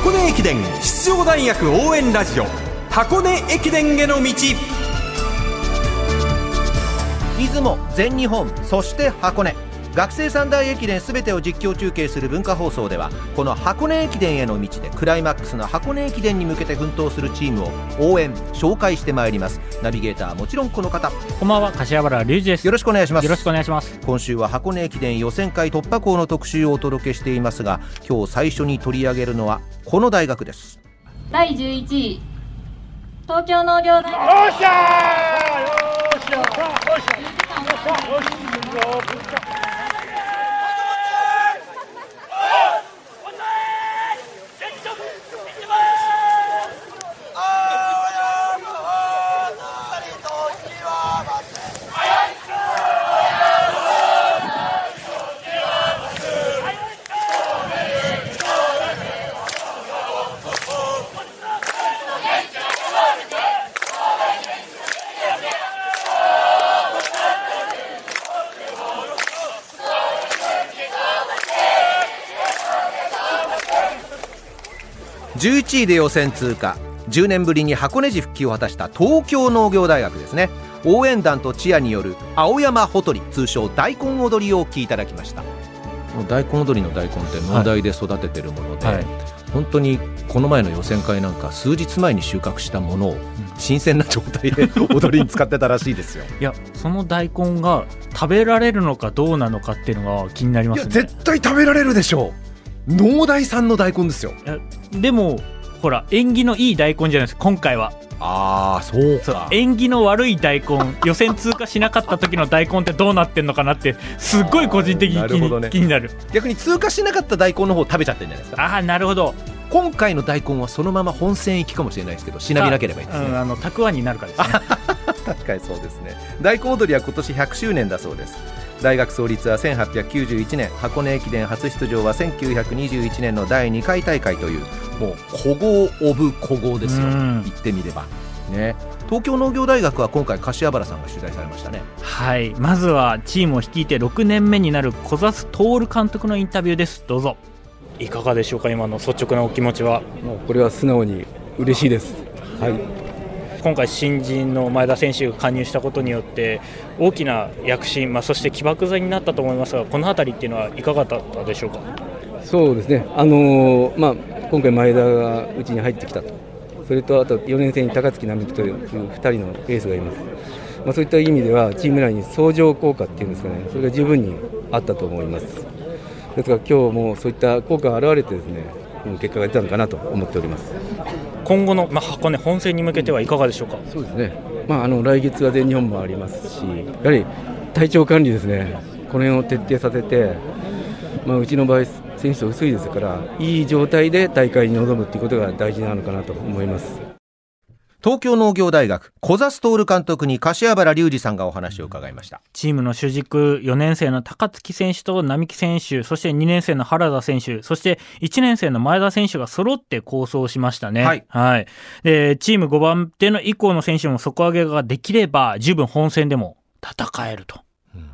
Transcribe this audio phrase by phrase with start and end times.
[0.00, 2.46] 箱根駅伝出場大学応援ラジオ。
[2.88, 4.32] 箱根駅伝への道。
[7.38, 9.69] 出雲全日本そして箱根。
[9.94, 17.70] 学生三大駅伝すべてを実況中継する文化放送ではこの箱根駅伝への道でクライマックスの箱根駅伝に向けて奮闘するチームを
[18.12, 19.60] 応援紹介してまいります。
[19.82, 21.10] ナビゲーターはもちろんこの方。
[21.10, 22.64] こんばんは柏原隆二です。
[22.66, 23.24] よろしくお願いします。
[23.24, 23.98] よろしくお願いします。
[24.06, 30.78] 今週は箱根駅伝予選会突破口の特集をお届けしていますが今日最初に取り上げるのはこの大学です。
[31.32, 32.22] 第11位
[33.22, 34.12] 東京農業大学。
[34.12, 34.18] よ
[34.56, 35.62] っしゃー！
[35.62, 39.49] よっしゃよっしゃよっしゃよ
[75.40, 76.76] 11位で予選通過。
[77.08, 80.50] 10年ぶりに箱根路復帰を果たした東京農業大学ですね。
[80.84, 85.42] 応援団とチアによる青山ほとり通称大根踊りをお聴きいただきました。
[86.28, 89.06] 大根踊りの大根って農大で育ててるもので、はい。
[89.52, 93.16] 本当にこの前の予選会なんか数日前に収穫したものを
[93.58, 96.24] 新鮮な状態で 踊りに使ってたらしいですよ。
[96.38, 101.08] いやその大根が食べられるのかどうなのかっていうのが気になりますね。
[101.24, 102.49] 対食べられるでしょう
[102.90, 104.32] 農大産の大根ですよ。
[104.92, 105.38] でも
[105.80, 107.92] ほら縁起のいい大根じゃないですか今回は。
[108.22, 115.70] ああそうそう縁起の悪い大根 予選通過しなかった時の大根ってどうなってんのかなってすっごい個人的に気に,、なるほどね。
[115.70, 116.10] 気になる。
[116.32, 118.62] 逆に通過しなかった大根の方を食べちゃってるんじゃないですか。
[118.62, 119.34] ああなるほど。
[119.70, 124.60] 今回の大根はそのまま本戦行きかもしれないですけどしなびなければいいですね、うん、あのたくあんになるからですね
[125.58, 126.14] そうですね。
[126.40, 128.36] 大根踊りは今年100周年だそうです。
[128.82, 130.68] 大学創立は1891年。
[130.68, 134.60] 箱根駅伝初出場は1921年の第2回大会という
[135.00, 137.06] もう古豪オブ古豪ですよ。
[137.06, 137.42] うん。
[137.42, 138.04] 言ってみれば。
[138.50, 138.76] ね。
[139.06, 141.82] 東京農業大学は今回柏原さんが取材されましたね。
[142.00, 142.54] はい。
[142.58, 147.04] まずはチームを率いて6年目になる小指徹監督のインタビューです。
[147.06, 147.36] どうぞ。
[147.98, 150.00] いかがでしょうか今の率直なお気持ちは。
[150.22, 151.24] もうこれは素直に
[151.58, 152.14] 嬉しいです。
[152.60, 153.09] はい。
[153.62, 156.60] 今回新人の前田選手が加入したことによって
[156.98, 161.80] 大きな躍進、まあ、そして起爆剤になったと思いますがこの辺りっていうのはいかがだったでしょうか？
[162.42, 163.04] そうですね。
[163.14, 164.14] あのーまあ
[164.50, 166.32] 今回前田がうちに入ってきたと。
[166.88, 170.18] それとあと4年生に高槻並木という2人のエースがいます。
[170.84, 173.66] まあそういった意味ではチーム内に相乗効果っていうんですかね。
[173.70, 174.34] それが十分に
[174.72, 175.44] あったと思います。
[176.34, 178.64] ですから今日もそういった効果が現れてですね、
[179.20, 180.72] 結果が出たのかなと思っております。
[181.50, 183.76] 今後の、まあ、箱根本戦に向けてはいかがでしょうか？
[183.92, 184.32] そうですね。
[184.68, 187.26] まああの来月は全日本もありますし、やはり
[187.74, 188.80] 体調管理ですね。
[189.10, 190.36] この辺を徹底させて、
[191.26, 191.84] まあうちの場合
[192.16, 197.09] 選手と薄いですから、いい状態で大会に臨むということが大事なのかなと思います。
[198.02, 202.40] 東京農業大学小指徹監督に柏原隆二さんがお話を伺いました。
[202.52, 211.04] チームの主軸4年生の高槻選手と並木選手そして2年生の原田選手そして1年生の前田選手が揃って構想しましたね。
[211.28, 211.66] はい。
[212.02, 217.60] でチーム5番手の以降の選手も底上げができれば十分本戦でも戦えると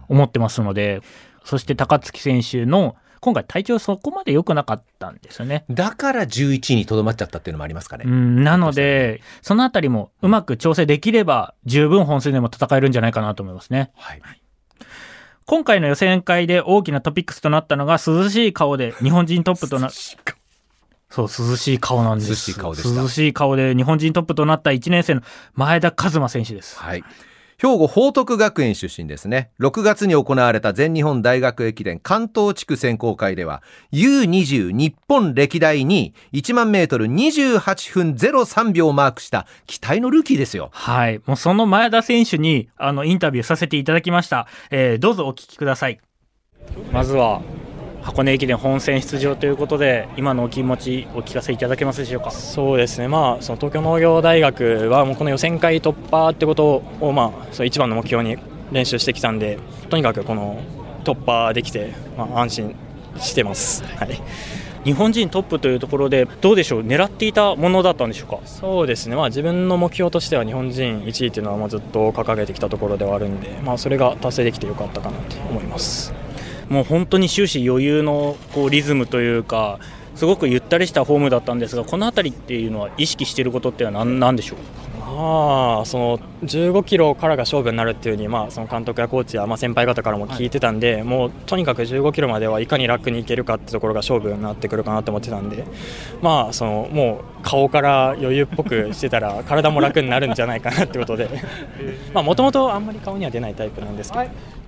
[0.09, 1.03] 思ってますので、
[1.45, 5.65] そして高槻選手の今回体調そこまで良くなかったんですよね。
[5.69, 13.91] だから11位にとどまっちゃったっていうのもありますかね、うん、なので、そのあたりもうまく調整できれば、十分本戦でも戦えるんじゃないかなと思いますね。
[13.97, 14.23] はい
[15.49, 22.31] 今回の予選会で大きなトピックスとなったのが、涼しい顔で日本人トップとな、そう、涼しい顔なんです。
[22.31, 25.23] 涼しい顔でした涼しい顔で日本人トップとなった1年生の
[25.55, 26.79] 前田和馬選手です。
[26.79, 27.05] はい。
[27.59, 29.51] 兵庫報徳学園出身ですね。
[29.61, 40.71] 6月に行われた全日本大学駅伝関東地区選考会では U20 日本歴代2位1万メートル28分03秒をマークした期待のルーキーですよ。
[40.73, 41.21] はい。
[41.27, 44.47] もうその前田選手に、あの、インタビューさせていただきました。
[44.71, 46.01] えーどうぞお聞きください。
[46.93, 47.43] まずは、
[48.07, 52.31] 箱根駅伝本戦出場ということで、今のお気持ちお聞かせいただけますでしょうか？
[52.31, 58.37] そうですね、まあ、その東京農業大学はもうこの予選会突破ってことを、まあ、その一番の目標に
[58.71, 59.59] 練習してきたんで
[59.91, 60.63] とにかくこの
[61.03, 62.77] 突破できて、まあ、安心
[63.19, 64.23] してます、はい、
[64.85, 68.39] 日本人トップというところで、どうでしょう、狙っていたものだったんでしょうか？
[68.47, 76.15] そうですね、まあ、自分の目標としては日本人1位っていうのはまあずっと掲げてきたところではあるんで、まあ、それが達成できてよかったかなと思います。
[76.69, 79.79] もう本当に終始余裕のこうリズムというか、
[80.15, 84.59] すごくゆったりしたフォームだったんですがこの辺りっていうのは意識していることっては何なんでしょう？
[84.99, 95.65] まあその15キロからが勝負になるっていうふうに、まあ、その監督やコーチや、まあ、先輩方からも聞いてたんで、もうとにかく15キロまではいかに楽にいけるかってところが勝負になってくるかなと思ってたんで、
[96.23, 101.29] まあ、そのもう顔から余裕っぽくしてたら体も楽になるんじゃないかなってことで
[102.13, 104.66] もともとあんまり顔には出ないタイプなんですけど。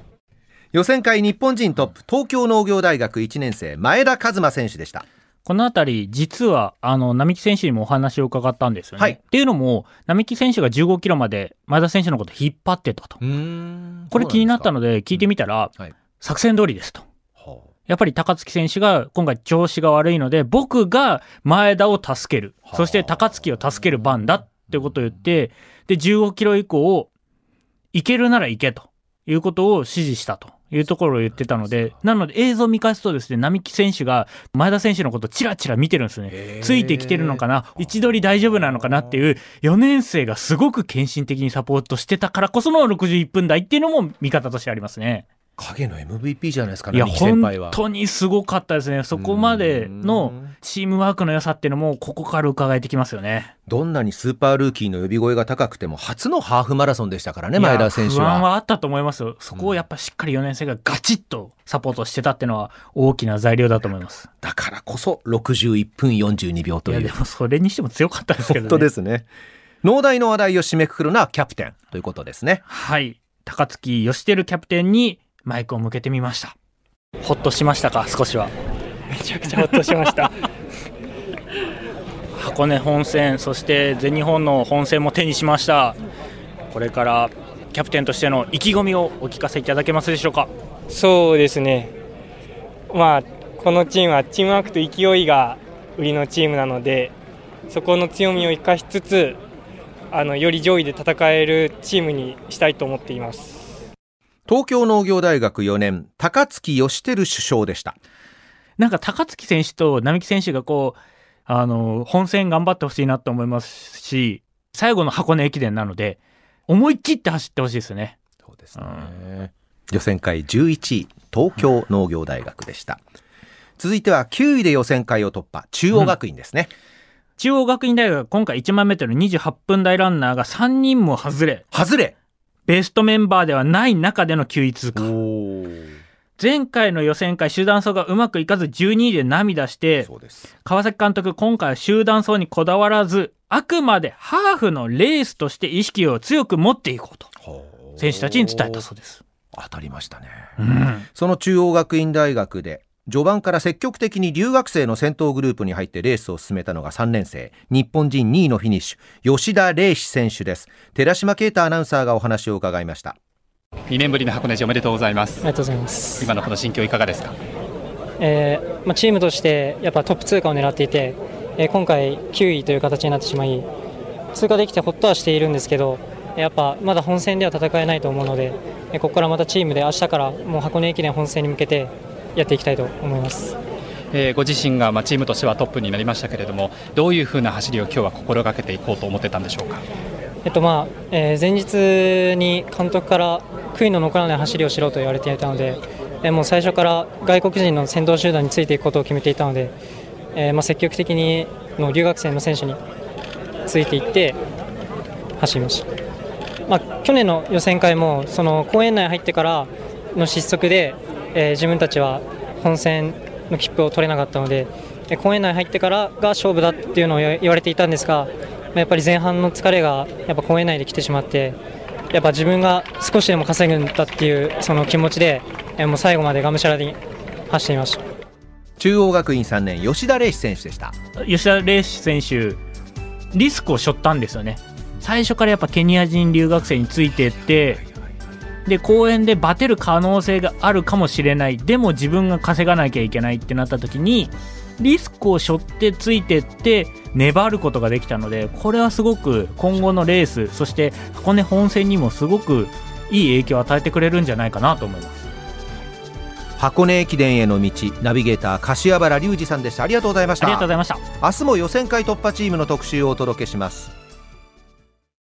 [0.72, 5.06] 予選会日本人トップ東京農業大学1年生前田和馬選手でした。
[5.42, 9.00] この辺り、実は、あの、並木選手にもお話を伺ったんですよね。
[9.00, 9.12] はい。
[9.12, 13.16] っていうのも、並木選手が15キロまで前田選手のこと引っ張ってたと。
[13.16, 15.94] これ気になったので聞いてみたら、はい。
[16.20, 17.00] 作戦通りですと。
[17.86, 22.54] やっぱり高槻選手が今回調子が悪いので、僕が前田を助ける。
[22.74, 25.50] そして高槻を助ける番だってことを言って、
[25.86, 27.10] で、15キロ以降、
[27.94, 28.90] 行けるなら行けと
[29.24, 36.60] いうことを指示したというところを言ってたので、なので映像を見返すとですね、並木選手が前田選手のことをチラチラ見てるんですね。
[36.62, 37.64] ついてきてるのかな？
[37.78, 45.26] 位置取り大丈夫なのかなっていう4年生がすごく献身的にサポートしてたからこその61分台っていうのも見方としてありますね。
[45.58, 49.02] 影の MVP じゃないですかいや、本当にすごかったですね。
[49.02, 53.56] そこまでのチームワークの良さっていうのも、ここから伺えてきますよね。
[53.66, 59.36] どんなにスーパールーキーの呼び声が高くても初のハーフマラソンでしたからねいや前田選手不安ははあったと思いますよ。
[59.40, 64.30] そこをやっぱしっかり4年生がガチッとサポートしてたっていうのは大きな材料だと思います。
[64.40, 68.70] だからこそ61分42秒いや、というでもそれにしても強かったですけどね。
[68.70, 69.26] 本当ですね
[69.84, 73.20] 農大の話題を締めくくるのはキャプテンということですねはい。
[73.44, 76.56] 高槻義輝キャプテンにマイクを向けてみました。
[77.22, 78.48] ほっとしましたか、少しは。
[79.08, 80.30] めちゃくちゃほっとしました。
[82.38, 85.96] 箱根本戦、そして全日本の本戦も手にしました。
[86.74, 87.30] これから
[87.72, 90.48] キャプテンとしての意気込みをお聞かせいただけますでしょうか？
[90.88, 91.88] そうですね、
[92.92, 93.22] まあ、
[93.56, 95.56] このチームはチームワークと勢いが
[95.96, 97.10] 売りのチームなので
[97.70, 99.36] そこの強みを生かしつつ
[100.10, 103.57] あのより上位で戦えるチームにしたいと思っています。
[104.48, 107.94] 東京農業大学4年高槻義輝首相でした。
[108.78, 111.00] なんか高槻選手と並木選手がこう、
[111.44, 114.42] あの、本戦頑張ってほしいなと思いますし、
[114.72, 116.18] 最後の箱根駅伝なので、
[116.66, 118.18] 思い切って走ってほしいですよね。
[118.40, 119.52] そうですね。
[119.92, 123.00] 予選会11位東京農業大学でした。
[123.78, 126.68] 続いては9位で予選会を突破中央学院ですね、
[127.36, 132.16] 中央学院大学は今回1万メートル28分台ランナーが3人も外れ、外れ
[132.68, 135.02] ベストメンバーではない中での9位通過。
[136.40, 140.06] 前回の予選会集団走がうまくいかず12位で涙して、
[140.64, 147.28] 川崎監督今回は集団走にこだわらず、あくまでハーフのレースとして意識を強く持っていこうと、
[147.96, 149.24] 選手たちに伝えたそうです。
[149.52, 150.28] 当たりましたね
[150.58, 151.06] うん。
[151.14, 157.52] その中央学院大学で序盤から積極的に留学生の先頭グループに入ってレースを進めたのが3年生。
[157.70, 159.36] 日本人2位のフィニッシュ。
[159.36, 160.68] 吉田礼志選手です。
[160.92, 163.16] 寺島啓太アナウンサーがお話を伺いました。
[163.88, 165.38] 2年ぶりの箱根路おめでとうございます。
[165.38, 166.22] ありがとうございます。
[166.22, 167.32] 今のこの心境いかがですか？
[168.20, 171.14] えーまあ、チームとしてやっぱトップ通過を狙っていて、
[171.56, 173.64] えー今回9位という形になってしまい
[174.34, 175.98] 通過できてほっとはしているんですけど
[176.36, 178.52] やっぱまだ本戦では戦えないと思うので
[178.92, 181.88] えーここからまたチームで明日からもう箱根駅伝本戦に向けて
[182.38, 183.56] やっていきたいと思います。
[184.12, 189.78] えーご自身がまあチームとしてはトップになりましたけれどもどういうふうな走りを今日は心がけていこうと思ってたんでしょうか？
[190.44, 193.40] えっとまあえー前日に監督から
[193.74, 195.76] 悔いの残らない走りをしろと言われていたので、
[196.22, 199.70] えーもう最初から外国人の先導集団についていくことを決めていたので、
[200.36, 201.46] えーまあ積極的に
[201.78, 202.74] の留学生の選手に
[203.66, 204.34] ついていって
[205.40, 206.66] 走りました。
[206.68, 209.66] まあ、去年の予選会もその公園内に入ってから
[210.16, 210.94] の失速で、
[211.38, 212.20] えー自分たちは
[212.64, 213.14] 本戦
[213.48, 214.66] の切符を取れなかったので、
[215.08, 218.30] えー公園内に入ってからが勝負だっていうのを言言われていたんですが、ま
[218.74, 221.54] あやっぱり前半の疲れがやっぱ公園内で来てしまって
[222.12, 225.40] やっぱ自分が少しでも稼ぐんだっていうその気持ちで、
[225.76, 226.94] えーもう最後までがむしゃらに
[227.50, 228.02] 走っていました。
[228.78, 230.92] 中央学院3年吉田礼志選手でした
[231.26, 232.54] 吉田礼志選手、
[233.34, 234.56] リスクを背負ったんですよね。
[235.00, 237.87] 最初からやっぱケニア人留学生についてって、
[238.68, 241.56] で、公園でバテる可能性があるかもしれない。
[241.56, 244.30] でも自分が稼がなきゃいけないってなった時に、
[244.80, 252.68] リスクを背負ってついてって粘ることができたので、これはすごく今後のレース、そして箱根本戦にもすごく
[253.10, 255.28] いい影響を与えてくれるんじゃないかなと思います。
[256.58, 257.70] 箱根駅伝への道
[258.02, 260.98] ナビゲーター柏原隆二さんでしたありがとうございましたありがとうございました。
[261.22, 263.97] 明日も予選会突破チームの特集をお届けします